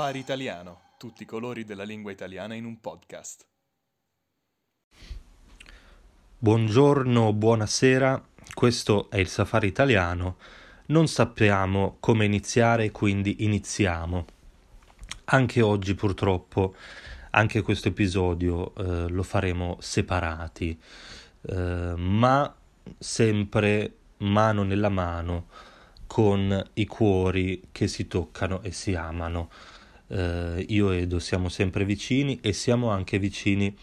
[0.00, 3.44] Safari Italiano, tutti i colori della lingua italiana in un podcast.
[6.38, 8.24] Buongiorno, buonasera,
[8.54, 10.38] questo è il Safari Italiano.
[10.86, 14.24] Non sappiamo come iniziare, quindi iniziamo.
[15.24, 16.74] Anche oggi purtroppo,
[17.32, 20.80] anche questo episodio eh, lo faremo separati,
[21.42, 22.54] eh, ma
[22.96, 25.48] sempre mano nella mano
[26.06, 29.50] con i cuori che si toccano e si amano.
[30.10, 33.74] Eh, io ed Edo siamo sempre vicini e siamo anche vicini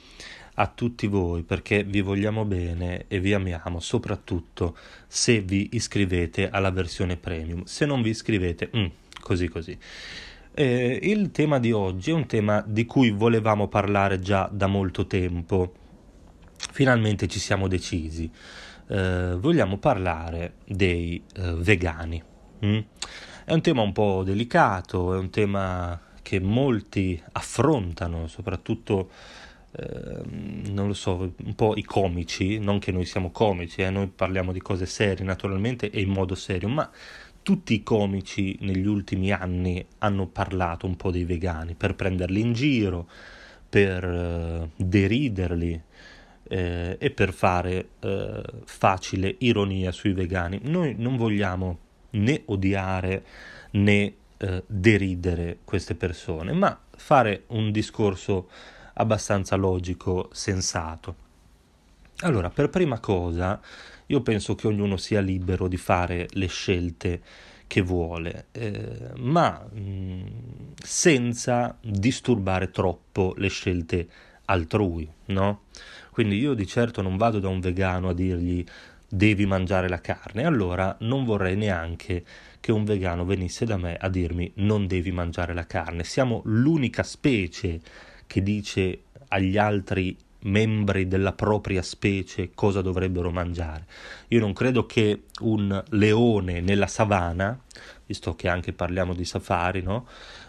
[0.59, 4.75] a tutti voi perché vi vogliamo bene e vi amiamo, soprattutto
[5.07, 7.63] se vi iscrivete alla versione premium.
[7.63, 8.85] Se non vi iscrivete, mm,
[9.21, 9.77] così così.
[10.53, 15.05] Eh, il tema di oggi è un tema di cui volevamo parlare già da molto
[15.05, 15.73] tempo.
[16.71, 18.31] Finalmente ci siamo decisi
[18.87, 22.21] eh, vogliamo parlare dei eh, vegani.
[22.65, 22.79] Mm?
[23.45, 29.09] È un tema un po' delicato, è un tema che molti affrontano, soprattutto
[29.71, 34.07] eh, non lo so, un po' i comici, non che noi siamo comici, eh, noi
[34.07, 36.91] parliamo di cose serie naturalmente e in modo serio, ma
[37.41, 42.51] tutti i comici negli ultimi anni hanno parlato un po' dei vegani per prenderli in
[42.51, 43.07] giro,
[43.69, 45.81] per eh, deriderli,
[46.49, 50.59] eh, e per fare eh, facile ironia sui vegani.
[50.63, 53.23] Noi non vogliamo né odiare
[53.71, 58.49] né eh, deridere queste persone, ma fare un discorso
[58.93, 61.25] abbastanza logico, sensato.
[62.21, 63.59] Allora, per prima cosa,
[64.07, 67.21] io penso che ognuno sia libero di fare le scelte
[67.67, 74.07] che vuole, eh, ma mh, senza disturbare troppo le scelte
[74.45, 75.63] altrui, no?
[76.09, 78.63] Quindi io di certo non vado da un vegano a dirgli
[79.09, 82.23] devi mangiare la carne, allora non vorrei neanche
[82.67, 86.03] che un vegano venisse da me a dirmi non devi mangiare la carne.
[86.03, 87.79] Siamo l'unica specie
[88.27, 93.85] che dice agli altri membri della propria specie cosa dovrebbero mangiare.
[94.27, 97.57] Io non credo che un leone nella savana,
[98.05, 100.05] visto che anche parliamo di safari, no?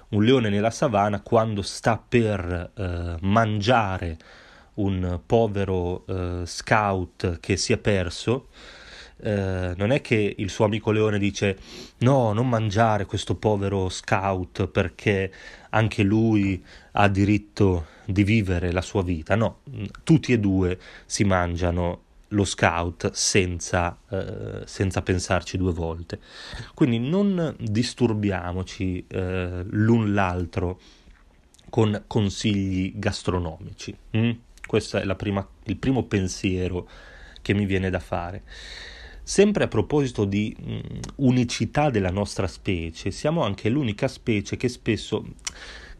[0.08, 4.18] Un leone nella savana quando sta per eh, mangiare
[4.74, 8.48] un povero uh, scout che si è perso,
[9.18, 11.58] uh, non è che il suo amico leone dice
[11.98, 15.32] no, non mangiare questo povero scout perché
[15.70, 16.62] anche lui
[16.92, 19.60] ha diritto di vivere la sua vita, no,
[20.02, 22.02] tutti e due si mangiano
[22.32, 26.18] lo scout senza, uh, senza pensarci due volte.
[26.74, 30.78] Quindi non disturbiamoci l'un l'altro
[31.70, 33.94] con consigli gastronomici.
[34.16, 34.30] Mm?
[34.66, 36.88] Questo è prima, il primo pensiero
[37.40, 38.42] che mi viene da fare.
[39.28, 40.78] Sempre a proposito di mh,
[41.16, 45.22] unicità della nostra specie, siamo anche l'unica specie che spesso,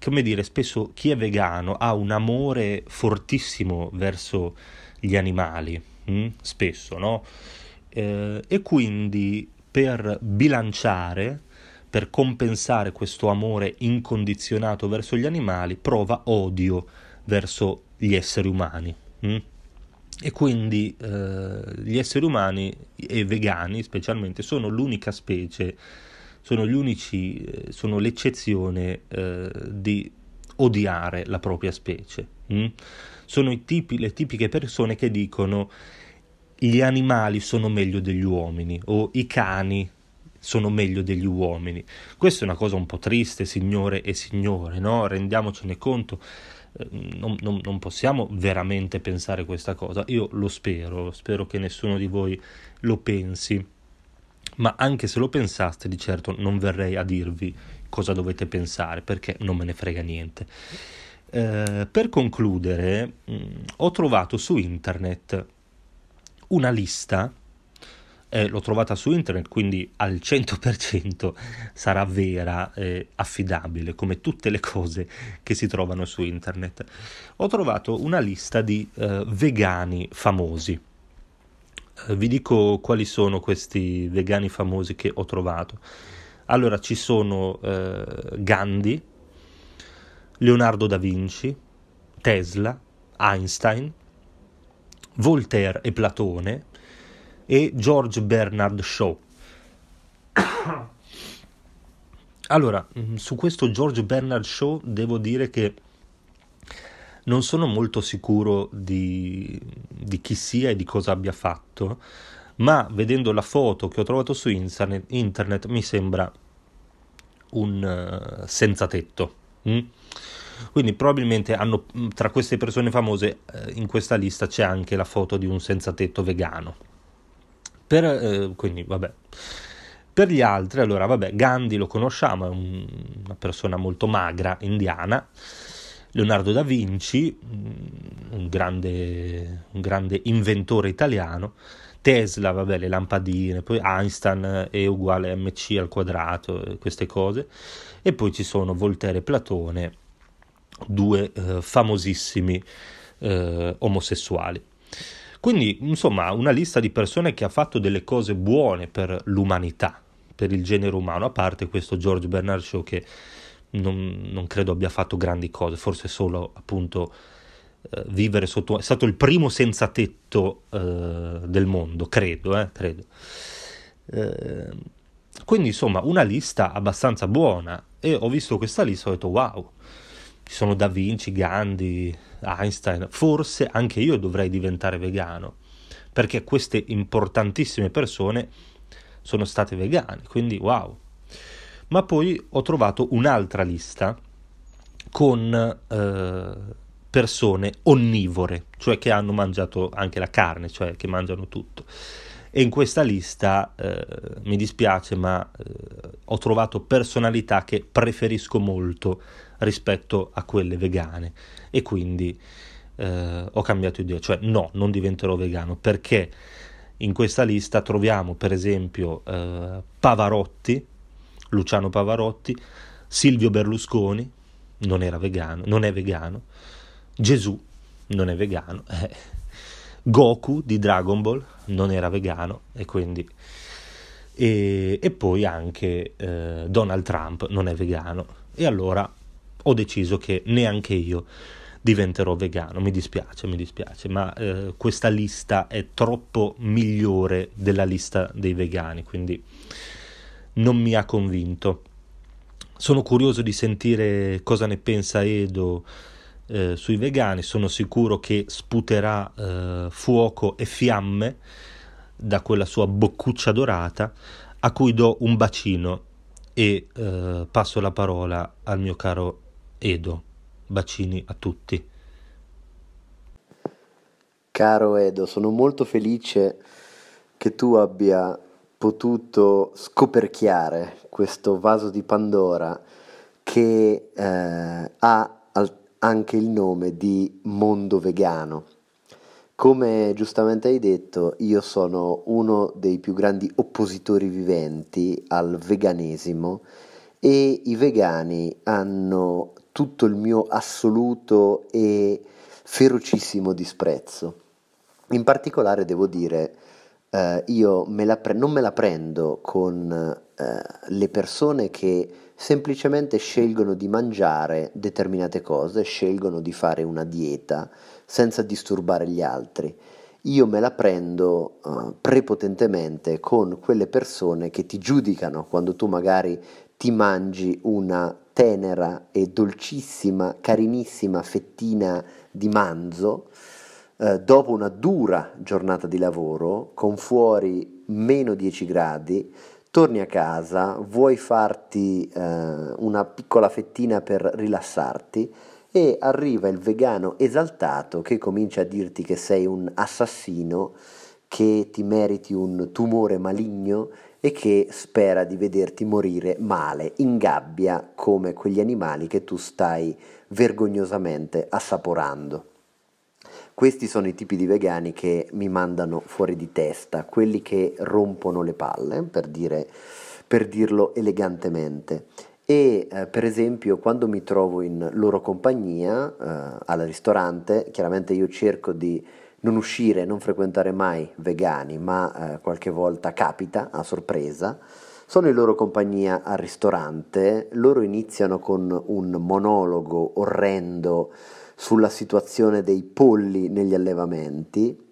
[0.03, 4.57] come dire, spesso chi è vegano ha un amore fortissimo verso
[4.99, 6.29] gli animali, mh?
[6.41, 7.23] spesso, no?
[7.91, 11.39] Eh, e quindi per bilanciare,
[11.91, 16.87] per compensare questo amore incondizionato verso gli animali, prova odio
[17.25, 18.95] verso gli esseri umani.
[19.21, 19.37] Hm?
[20.21, 25.77] E quindi eh, gli esseri umani e vegani specialmente sono l'unica specie,
[26.41, 30.11] sono gli unici, eh, sono l'eccezione eh, di
[30.57, 32.27] odiare la propria specie.
[32.49, 32.67] Hm?
[33.27, 35.71] Sono tipi, le tipiche persone che dicono
[36.59, 39.89] gli animali sono meglio degli uomini o i cani
[40.41, 41.85] sono meglio degli uomini.
[42.17, 45.07] Questa è una cosa un po' triste, signore e signore, no?
[45.07, 46.21] Rendiamocene conto
[46.91, 50.05] non, non, non, possiamo veramente pensare questa cosa.
[50.07, 52.41] Io lo spero, spero che nessuno di voi
[52.81, 53.65] lo pensi,
[54.57, 57.55] ma anche se lo pensaste, di certo non verrei a dirvi
[57.89, 60.47] cosa dovete pensare perché non me ne frega niente.
[61.31, 63.35] Eh, per concludere, mh,
[63.77, 65.47] ho trovato su internet
[66.49, 67.33] una lista
[68.31, 71.33] eh, l'ho trovata su internet, quindi al 100%
[71.73, 75.09] sarà vera e affidabile, come tutte le cose
[75.43, 76.85] che si trovano su internet.
[77.37, 80.79] Ho trovato una lista di eh, vegani famosi.
[82.07, 85.79] Eh, vi dico quali sono questi vegani famosi che ho trovato.
[86.47, 88.05] Allora ci sono eh,
[88.39, 89.03] Gandhi,
[90.39, 91.55] Leonardo da Vinci,
[92.21, 92.79] Tesla,
[93.19, 93.93] Einstein,
[95.17, 96.65] Voltaire e Platone,
[97.51, 99.19] e George Bernard Shaw.
[102.49, 105.75] Allora, mm, su questo George Bernard Shaw devo dire che
[107.25, 109.59] non sono molto sicuro di,
[109.89, 111.99] di, chi sia e di cosa abbia fatto,
[112.57, 116.31] ma vedendo la foto che ho trovato su internet, internet mi sembra
[117.51, 119.35] un uh, senza tetto.
[119.69, 119.81] Mm?
[120.73, 125.05] Quindi probabilmente hanno, mm, tra queste persone famose eh, in questa lista c'è anche la
[125.05, 126.88] foto di un senza tetto vegano.
[127.89, 129.11] Per, eh, quindi vabbè.
[130.13, 132.87] Per gli altri, allora vabbè, Gandhi lo conosciamo, è un,
[133.25, 135.27] una persona molto magra, indiana.
[136.13, 141.55] Leonardo da Vinci, mm, un grande, un grande inventore italiano.
[142.03, 147.49] Tesla, vabbè, le lampadine, poi Einstein è uguale a mc al quadrato, queste cose.
[148.03, 149.93] E poi ci sono Voltaire e Platone,
[150.87, 152.63] due eh, famosissimi
[153.19, 154.63] eh, omosessuali.
[155.41, 160.01] Quindi, insomma, una lista di persone che ha fatto delle cose buone per l'umanità,
[160.35, 163.05] per il genere umano, a parte questo George Bernard Shaw che
[163.71, 167.13] non, non credo abbia fatto grandi cose, forse solo appunto
[167.91, 168.79] eh, vivere sotto...
[168.79, 173.05] è stato il primo senza tetto eh, del mondo, credo, eh, credo.
[174.07, 174.69] Eh,
[175.45, 179.71] quindi insomma una lista abbastanza buona e ho visto questa lista e ho detto wow,
[180.49, 185.57] ci sono Da Vinci, Gandhi, Einstein, forse anche io dovrei diventare vegano,
[186.11, 188.49] perché queste importantissime persone
[189.21, 190.99] sono state vegane, quindi wow.
[191.89, 194.19] Ma poi ho trovato un'altra lista
[195.11, 196.57] con eh,
[197.11, 201.85] persone onnivore, cioè che hanno mangiato anche la carne, cioè che mangiano tutto.
[202.51, 204.07] E in questa lista, eh,
[204.45, 209.21] mi dispiace, ma eh, ho trovato personalità che preferisco molto
[209.59, 211.33] rispetto a quelle vegane.
[211.71, 212.39] E quindi
[212.97, 216.31] eh, ho cambiato idea, cioè no, non diventerò vegano perché
[216.99, 220.85] in questa lista troviamo per esempio eh, Pavarotti,
[221.51, 222.57] Luciano Pavarotti,
[223.07, 224.31] Silvio Berlusconi,
[224.79, 226.43] non era vegano, non è vegano,
[227.15, 227.59] Gesù
[228.09, 229.11] non è vegano, eh,
[230.03, 233.29] Goku di Dragon Ball non era vegano e quindi
[234.35, 238.27] e, e poi anche eh, Donald Trump non è vegano.
[238.55, 239.11] E allora
[239.63, 241.25] ho deciso che neanche io
[241.81, 248.31] diventerò vegano, mi dispiace, mi dispiace, ma eh, questa lista è troppo migliore della lista
[248.35, 249.43] dei vegani, quindi
[250.55, 251.83] non mi ha convinto.
[252.77, 255.85] Sono curioso di sentire cosa ne pensa Edo
[256.47, 261.37] eh, sui vegani, sono sicuro che sputerà eh, fuoco e fiamme
[262.17, 264.13] da quella sua boccuccia dorata,
[264.61, 266.03] a cui do un bacino
[266.53, 269.43] e eh, passo la parola al mio caro
[269.79, 270.23] Edo.
[270.67, 271.89] Bacini a tutti.
[274.51, 276.59] Caro Edo, sono molto felice
[277.37, 278.39] che tu abbia
[278.77, 282.81] potuto scoperchiare questo vaso di Pandora
[283.43, 285.33] che eh, ha
[286.01, 288.65] anche il nome di mondo vegano.
[289.55, 296.63] Come giustamente hai detto, io sono uno dei più grandi oppositori viventi al veganesimo
[297.19, 302.21] e i vegani hanno tutto il mio assoluto e
[302.65, 304.41] ferocissimo disprezzo.
[305.11, 306.53] In particolare devo dire,
[307.11, 309.93] eh, io me pre- non me la prendo con
[310.35, 317.71] eh, le persone che semplicemente scelgono di mangiare determinate cose, scelgono di fare una dieta
[318.05, 319.73] senza disturbare gli altri.
[320.23, 326.37] Io me la prendo uh, prepotentemente con quelle persone che ti giudicano quando tu magari
[326.77, 333.31] ti mangi una tenera e dolcissima, carinissima fettina di manzo,
[333.97, 339.35] eh, dopo una dura giornata di lavoro, con fuori meno 10 gradi,
[339.73, 342.21] torni a casa, vuoi farti eh,
[342.77, 345.35] una piccola fettina per rilassarti
[345.73, 350.75] e arriva il vegano esaltato che comincia a dirti che sei un assassino,
[351.27, 357.91] che ti meriti un tumore maligno e che spera di vederti morire male, in gabbia,
[357.95, 359.97] come quegli animali che tu stai
[360.29, 362.45] vergognosamente assaporando.
[363.55, 368.43] Questi sono i tipi di vegani che mi mandano fuori di testa, quelli che rompono
[368.43, 369.67] le palle, per, dire,
[370.27, 372.07] per dirlo elegantemente.
[372.45, 378.29] E eh, per esempio quando mi trovo in loro compagnia eh, al ristorante, chiaramente io
[378.29, 379.05] cerco di
[379.41, 384.59] non uscire, non frequentare mai vegani, ma eh, qualche volta capita a sorpresa.
[385.07, 391.13] Sono in loro compagnia al ristorante, loro iniziano con un monologo orrendo
[391.55, 394.87] sulla situazione dei polli negli allevamenti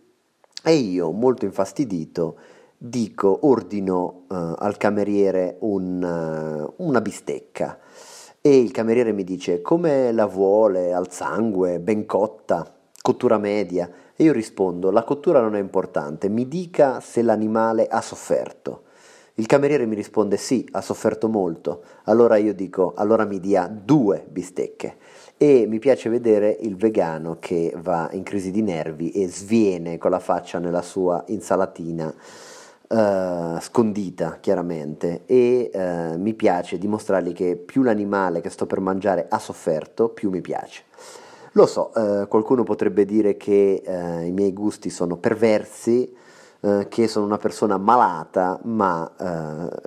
[0.63, 2.37] e io, molto infastidito,
[2.77, 7.79] dico, ordino uh, al cameriere un, uh, una bistecca
[8.41, 13.89] e il cameriere mi dice come la vuole, al sangue, ben cotta, cottura media.
[14.19, 18.85] E io rispondo, la cottura non è importante, mi dica se l'animale ha sofferto.
[19.35, 21.83] Il cameriere mi risponde sì, ha sofferto molto.
[22.05, 24.97] Allora io dico, allora mi dia due bistecche.
[25.37, 30.11] E mi piace vedere il vegano che va in crisi di nervi e sviene con
[30.11, 32.15] la faccia nella sua insalatina
[32.89, 39.27] Uh, scondita chiaramente e uh, mi piace dimostrargli che più l'animale che sto per mangiare
[39.29, 40.85] ha sofferto, più mi piace.
[41.57, 43.83] Lo so, uh, qualcuno potrebbe dire che
[44.27, 46.15] i miei gusti sono perversi,
[46.89, 49.11] che sono una persona malata, ma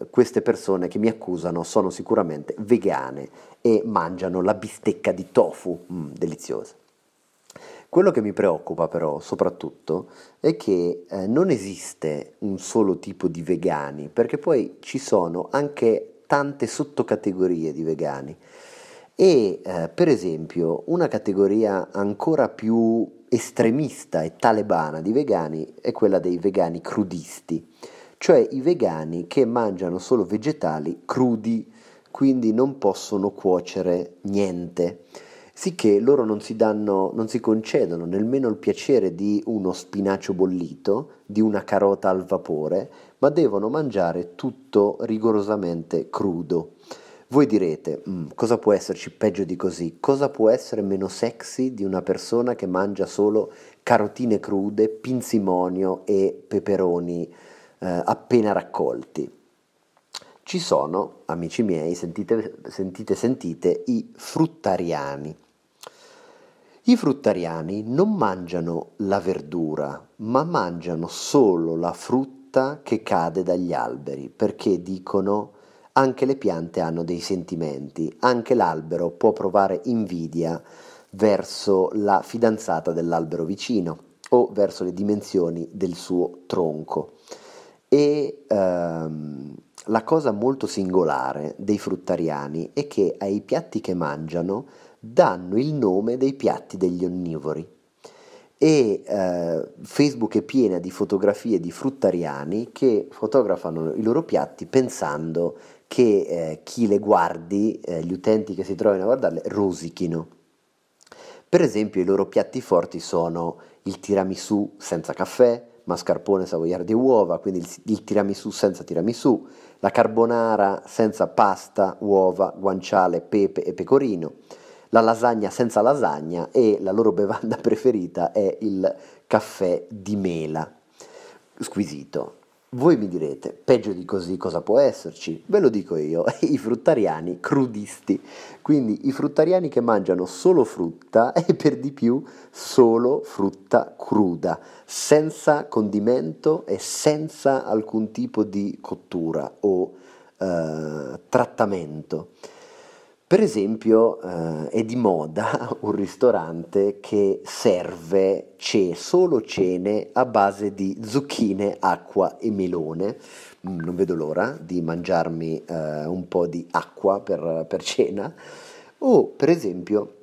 [0.09, 3.29] queste persone che mi accusano sono sicuramente vegane
[3.61, 6.73] e mangiano la bistecca di tofu, mm, deliziosa.
[7.87, 10.09] Quello che mi preoccupa però soprattutto
[10.39, 16.21] è che eh, non esiste un solo tipo di vegani, perché poi ci sono anche
[16.25, 18.37] tante sottocategorie di vegani.
[19.21, 26.19] E eh, per esempio una categoria ancora più estremista e talebana di vegani è quella
[26.19, 27.67] dei vegani crudisti,
[28.17, 31.69] cioè i vegani che mangiano solo vegetali crudi,
[32.09, 35.03] quindi non possono cuocere niente
[35.51, 41.09] sicché loro non si, danno, non si concedono nemmeno il piacere di uno spinacio bollito,
[41.25, 46.75] di una carota al vapore, ma devono mangiare tutto rigorosamente crudo.
[47.31, 49.97] Voi direte, mm, cosa può esserci peggio di così?
[49.99, 53.51] Cosa può essere meno sexy di una persona che mangia solo
[53.83, 57.31] carotine crude, pinzimonio e peperoni
[57.81, 59.31] eh, appena raccolti?
[60.41, 65.37] Ci sono, amici miei, sentite, sentite, sentite, i fruttariani.
[66.85, 74.33] I fruttariani non mangiano la verdura, ma mangiano solo la frutta che cade dagli alberi,
[74.35, 75.57] perché dicono
[75.99, 80.61] anche le piante hanno dei sentimenti, anche l'albero può provare invidia
[81.11, 83.97] verso la fidanzata dell'albero vicino
[84.29, 87.15] o verso le dimensioni del suo tronco.
[87.89, 89.55] E ehm,
[89.87, 94.67] la cosa molto singolare dei fruttariani è che ai piatti che mangiano
[94.99, 97.67] danno il nome dei piatti degli onnivori.
[98.61, 105.57] E eh, Facebook è piena di fotografie di fruttariani che fotografano i loro piatti pensando
[105.89, 110.27] che eh, chi le guardi, eh, gli utenti che si trovino a guardarle, rosichino.
[111.49, 117.39] Per esempio i loro piatti forti sono il tiramisù senza caffè, mascarpone savoiardi e uova,
[117.39, 119.47] quindi il, il tiramisù senza tiramisù,
[119.79, 124.33] la carbonara senza pasta, uova, guanciale, pepe e pecorino,
[124.89, 130.71] la lasagna senza lasagna e la loro bevanda preferita è il caffè di mela.
[131.57, 132.38] Squisito.
[132.73, 135.41] Voi mi direte, peggio di così cosa può esserci?
[135.47, 138.21] Ve lo dico io, i fruttariani crudisti,
[138.61, 145.65] quindi i fruttariani che mangiano solo frutta e per di più solo frutta cruda, senza
[145.65, 149.93] condimento e senza alcun tipo di cottura o
[150.37, 152.33] eh, trattamento.
[153.29, 160.73] Per esempio eh, è di moda un ristorante che serve ce- solo cene a base
[160.73, 163.19] di zucchine, acqua e melone.
[163.69, 168.33] Mm, non vedo l'ora di mangiarmi eh, un po' di acqua per, per cena.
[168.97, 170.15] O per esempio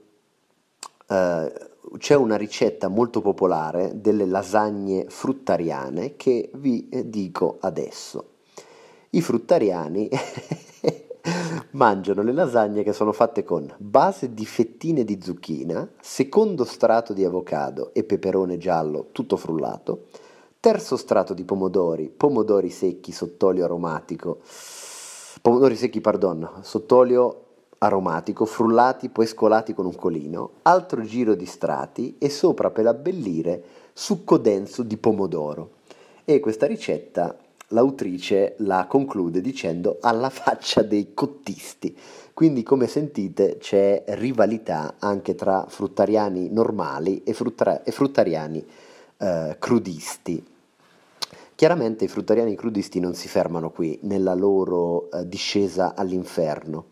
[1.07, 1.53] eh,
[1.99, 8.31] c'è una ricetta molto popolare delle lasagne fruttariane che vi dico adesso.
[9.11, 10.09] I fruttariani
[11.73, 17.25] mangiano le lasagne che sono fatte con base di fettine di zucchina, secondo strato di
[17.25, 20.07] avocado e peperone giallo tutto frullato,
[20.61, 24.41] terzo strato di pomodori, pomodori secchi sott'olio aromatico,
[25.43, 27.43] pomodori secchi, pardon, sott'olio
[27.79, 33.63] aromatico, frullati poi scolati con un colino, altro giro di strati e sopra per abbellire
[33.93, 35.71] succo denso di pomodoro.
[36.25, 37.37] E questa ricetta
[37.69, 41.97] l'autrice la conclude dicendo alla faccia dei cottisti.
[42.33, 48.65] Quindi come sentite c'è rivalità anche tra fruttariani normali e, frutta- e fruttariani
[49.19, 50.45] eh, crudisti.
[51.55, 56.89] Chiaramente i fruttariani crudisti non si fermano qui nella loro eh, discesa all'inferno.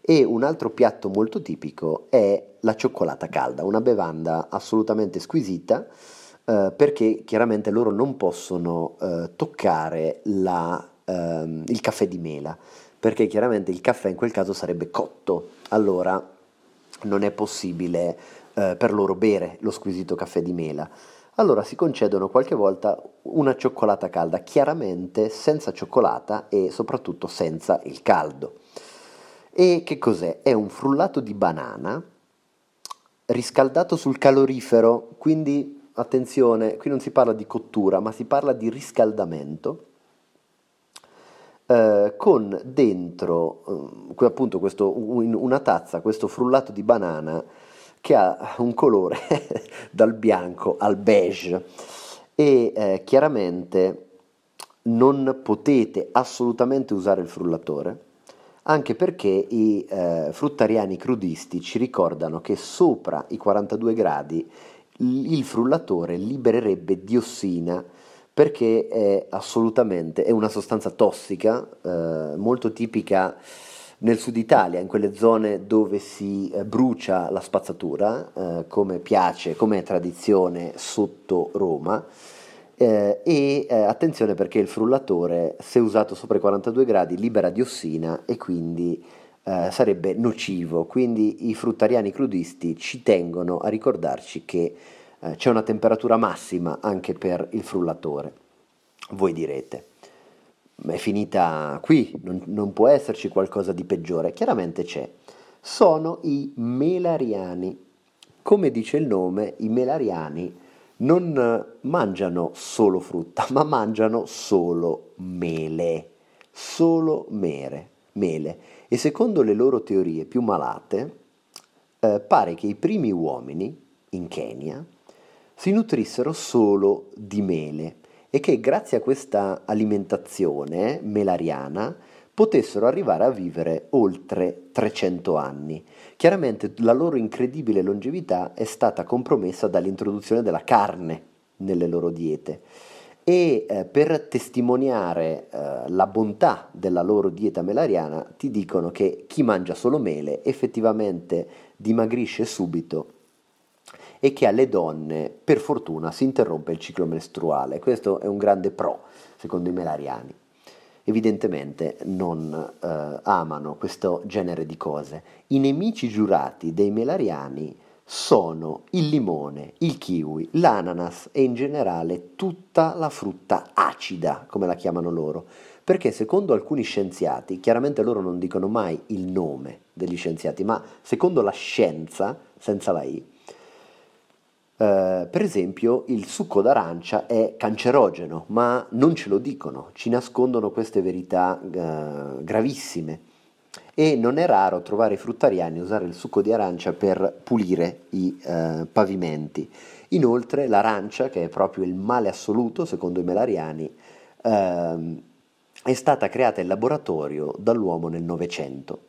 [0.00, 5.86] E un altro piatto molto tipico è la cioccolata calda, una bevanda assolutamente squisita
[6.48, 12.56] eh, perché chiaramente loro non possono eh, toccare la, ehm, il caffè di mela,
[12.98, 16.26] perché chiaramente il caffè in quel caso sarebbe cotto, allora
[17.02, 18.18] non è possibile
[18.54, 20.88] eh, per loro bere lo squisito caffè di mela.
[21.34, 28.00] Allora si concedono qualche volta una cioccolata calda, chiaramente senza cioccolata e soprattutto senza il
[28.00, 28.60] caldo.
[29.52, 30.40] E che cos'è?
[30.40, 32.02] È un frullato di banana
[33.26, 38.70] riscaldato sul calorifero, quindi attenzione, qui non si parla di cottura, ma si parla di
[38.70, 39.84] riscaldamento,
[41.66, 47.44] eh, con dentro eh, appunto questo, in una tazza questo frullato di banana
[48.00, 49.18] che ha un colore
[49.90, 51.64] dal bianco al beige.
[52.34, 54.06] E eh, chiaramente
[54.82, 58.06] non potete assolutamente usare il frullatore
[58.68, 64.48] anche perché i eh, fruttariani crudisti ci ricordano che sopra i 42 gradi
[64.98, 67.84] il frullatore libererebbe diossina
[68.32, 73.36] perché è assolutamente è una sostanza tossica eh, molto tipica
[73.98, 79.56] nel sud Italia, in quelle zone dove si eh, brucia la spazzatura, eh, come piace,
[79.56, 82.04] come è tradizione sotto Roma.
[82.76, 88.22] Eh, e eh, attenzione perché il frullatore, se usato sopra i 42 gradi, libera diossina
[88.24, 89.04] e quindi
[89.48, 90.84] eh, sarebbe nocivo.
[90.84, 94.76] Quindi i fruttariani crudisti ci tengono a ricordarci che
[95.18, 98.32] eh, c'è una temperatura massima anche per il frullatore.
[99.12, 99.86] Voi direte,
[100.86, 104.34] è finita qui, non, non può esserci qualcosa di peggiore.
[104.34, 105.08] Chiaramente c'è.
[105.60, 107.86] Sono i melariani.
[108.42, 110.54] Come dice il nome, i melariani
[110.98, 116.10] non mangiano solo frutta, ma mangiano solo mele,
[116.50, 118.58] solo mere, mele.
[118.88, 121.16] E secondo le loro teorie più malate,
[122.00, 124.84] eh, pare che i primi uomini in Kenya
[125.54, 127.96] si nutrissero solo di mele
[128.30, 131.96] e che grazie a questa alimentazione melariana
[132.34, 135.84] potessero arrivare a vivere oltre 300 anni.
[136.16, 141.22] Chiaramente la loro incredibile longevità è stata compromessa dall'introduzione della carne
[141.56, 142.60] nelle loro diete
[143.28, 149.42] e eh, per testimoniare eh, la bontà della loro dieta melariana ti dicono che chi
[149.42, 153.12] mangia solo mele effettivamente dimagrisce subito
[154.18, 157.80] e che alle donne per fortuna si interrompe il ciclo mestruale.
[157.80, 159.02] Questo è un grande pro,
[159.36, 160.34] secondo i melariani.
[161.04, 165.22] Evidentemente non eh, amano questo genere di cose.
[165.48, 167.76] I nemici giurati dei melariani
[168.10, 174.76] sono il limone, il kiwi, l'ananas e in generale tutta la frutta acida, come la
[174.76, 175.44] chiamano loro,
[175.84, 181.42] perché secondo alcuni scienziati, chiaramente loro non dicono mai il nome degli scienziati, ma secondo
[181.42, 183.24] la scienza, senza la I,
[184.78, 190.70] Uh, per esempio, il succo d'arancia è cancerogeno, ma non ce lo dicono, ci nascondono
[190.70, 193.20] queste verità uh, gravissime.
[193.98, 198.40] E non è raro trovare i fruttariani usare il succo di arancia per pulire i
[198.44, 199.68] uh, pavimenti.
[200.10, 203.92] Inoltre, l'arancia, che è proprio il male assoluto, secondo i melariani,
[204.42, 205.22] ehm,
[205.82, 209.07] è stata creata in laboratorio dall'uomo nel Novecento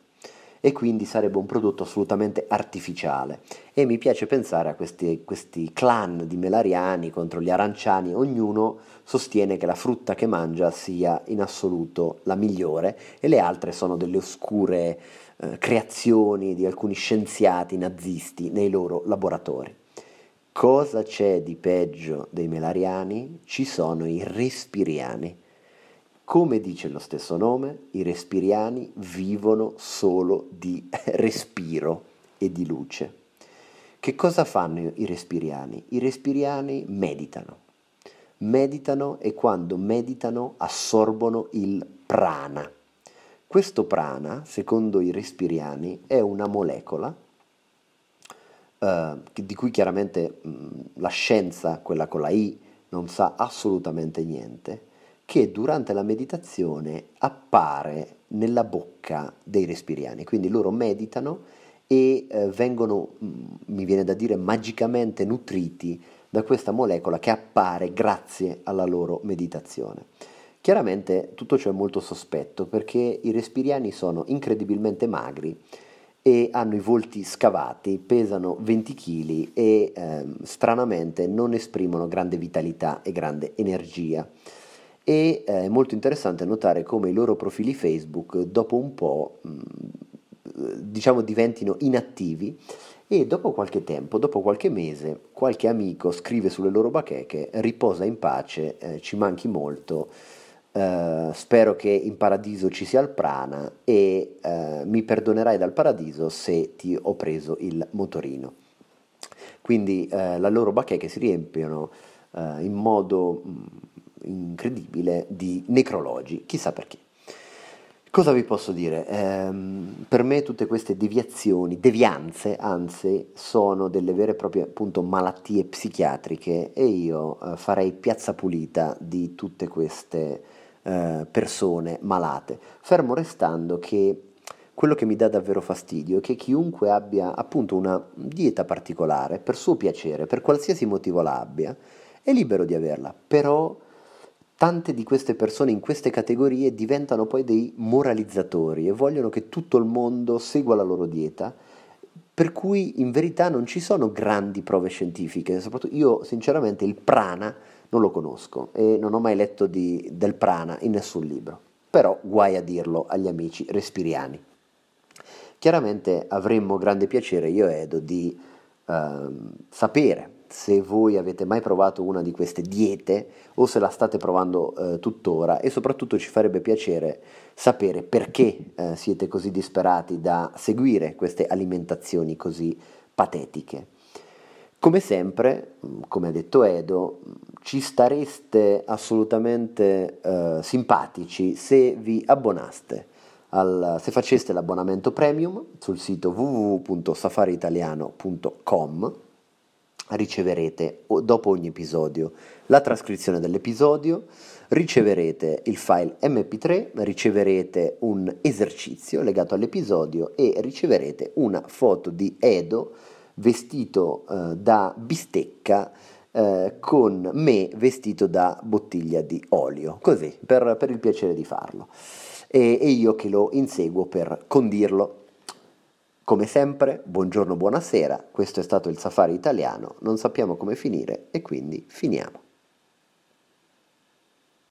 [0.60, 3.40] e quindi sarebbe un prodotto assolutamente artificiale.
[3.72, 9.56] E mi piace pensare a questi, questi clan di melariani contro gli aranciani, ognuno sostiene
[9.56, 14.18] che la frutta che mangia sia in assoluto la migliore e le altre sono delle
[14.18, 15.00] oscure
[15.36, 19.74] eh, creazioni di alcuni scienziati nazisti nei loro laboratori.
[20.52, 23.40] Cosa c'è di peggio dei melariani?
[23.44, 25.39] Ci sono i respiriani
[26.30, 32.04] come dice lo stesso nome, i respiriani vivono solo di respiro
[32.38, 33.14] e di luce.
[33.98, 35.86] Che cosa fanno i respiriani?
[35.88, 37.56] I respiriani meditano.
[38.38, 42.70] Meditano e quando meditano assorbono il prana.
[43.44, 47.12] Questo prana, secondo i respiriani, è una molecola
[48.78, 52.56] eh, di cui chiaramente mh, la scienza, quella con la I,
[52.90, 54.89] non sa assolutamente niente,
[55.30, 60.24] che durante la meditazione appare nella bocca dei respiriani.
[60.24, 61.42] Quindi loro meditano
[61.86, 67.92] e eh, vengono, mm, mi viene da dire, magicamente nutriti da questa molecola che appare
[67.92, 70.06] grazie alla loro meditazione.
[70.60, 75.56] Chiaramente tutto ciò è molto sospetto perché i respiriani sono incredibilmente magri
[76.22, 83.02] e hanno i volti scavati, pesano 20 kg e eh, stranamente non esprimono grande vitalità
[83.02, 84.28] e grande energia
[85.10, 89.58] e eh, è molto interessante notare come i loro profili Facebook dopo un po' mm,
[90.76, 92.56] diciamo diventino inattivi
[93.08, 98.20] e dopo qualche tempo, dopo qualche mese, qualche amico scrive sulle loro bacheche riposa in
[98.20, 100.10] pace, eh, ci manchi molto,
[100.70, 106.28] eh, spero che in paradiso ci sia il prana e eh, mi perdonerai dal paradiso
[106.28, 108.54] se ti ho preso il motorino.
[109.60, 111.90] Quindi eh, la loro bacheche si riempiono
[112.32, 113.66] eh, in modo mh, mm,
[114.22, 116.98] incredibile di necrologi, chissà perché.
[118.10, 119.06] Cosa vi posso dire?
[119.06, 119.50] Eh,
[120.08, 126.72] per me tutte queste deviazioni, devianze, anzi, sono delle vere e proprie appunto malattie psichiatriche
[126.72, 130.42] e io eh, farei piazza pulita di tutte queste
[130.82, 134.22] eh, persone malate, fermo restando che
[134.74, 139.54] quello che mi dà davvero fastidio è che chiunque abbia appunto una dieta particolare, per
[139.54, 141.76] suo piacere, per qualsiasi motivo la abbia,
[142.22, 143.76] è libero di averla, però
[144.60, 149.78] tante di queste persone in queste categorie diventano poi dei moralizzatori e vogliono che tutto
[149.78, 151.50] il mondo segua la loro dieta,
[152.34, 157.56] per cui in verità non ci sono grandi prove scientifiche, soprattutto io sinceramente il prana
[157.88, 162.18] non lo conosco e non ho mai letto di, del prana in nessun libro, però
[162.20, 164.38] guai a dirlo agli amici respiriani.
[165.58, 168.38] Chiaramente avremmo grande piacere, io e Edo, di
[168.84, 169.28] eh,
[169.70, 174.74] sapere se voi avete mai provato una di queste diete o se la state provando
[174.74, 177.22] eh, tuttora e soprattutto ci farebbe piacere
[177.54, 182.76] sapere perché eh, siete così disperati da seguire queste alimentazioni così
[183.14, 183.86] patetiche.
[184.80, 187.20] Come sempre, mm, come ha detto Edo,
[187.62, 193.06] ci stareste assolutamente eh, simpatici se vi abbonaste
[193.50, 199.28] al, se faceste l'abbonamento premium sul sito www.safariitaliano.com
[200.10, 202.32] riceverete dopo ogni episodio
[202.66, 204.26] la trascrizione dell'episodio,
[204.68, 212.92] riceverete il file mp3, riceverete un esercizio legato all'episodio e riceverete una foto di Edo
[213.34, 215.92] vestito eh, da bistecca
[216.32, 221.88] eh, con me vestito da bottiglia di olio, così per, per il piacere di farlo.
[222.46, 225.19] E, e io che lo inseguo per condirlo.
[226.30, 231.42] Come sempre, buongiorno, buonasera, questo è stato il safari italiano, non sappiamo come finire e
[231.42, 232.49] quindi finiamo.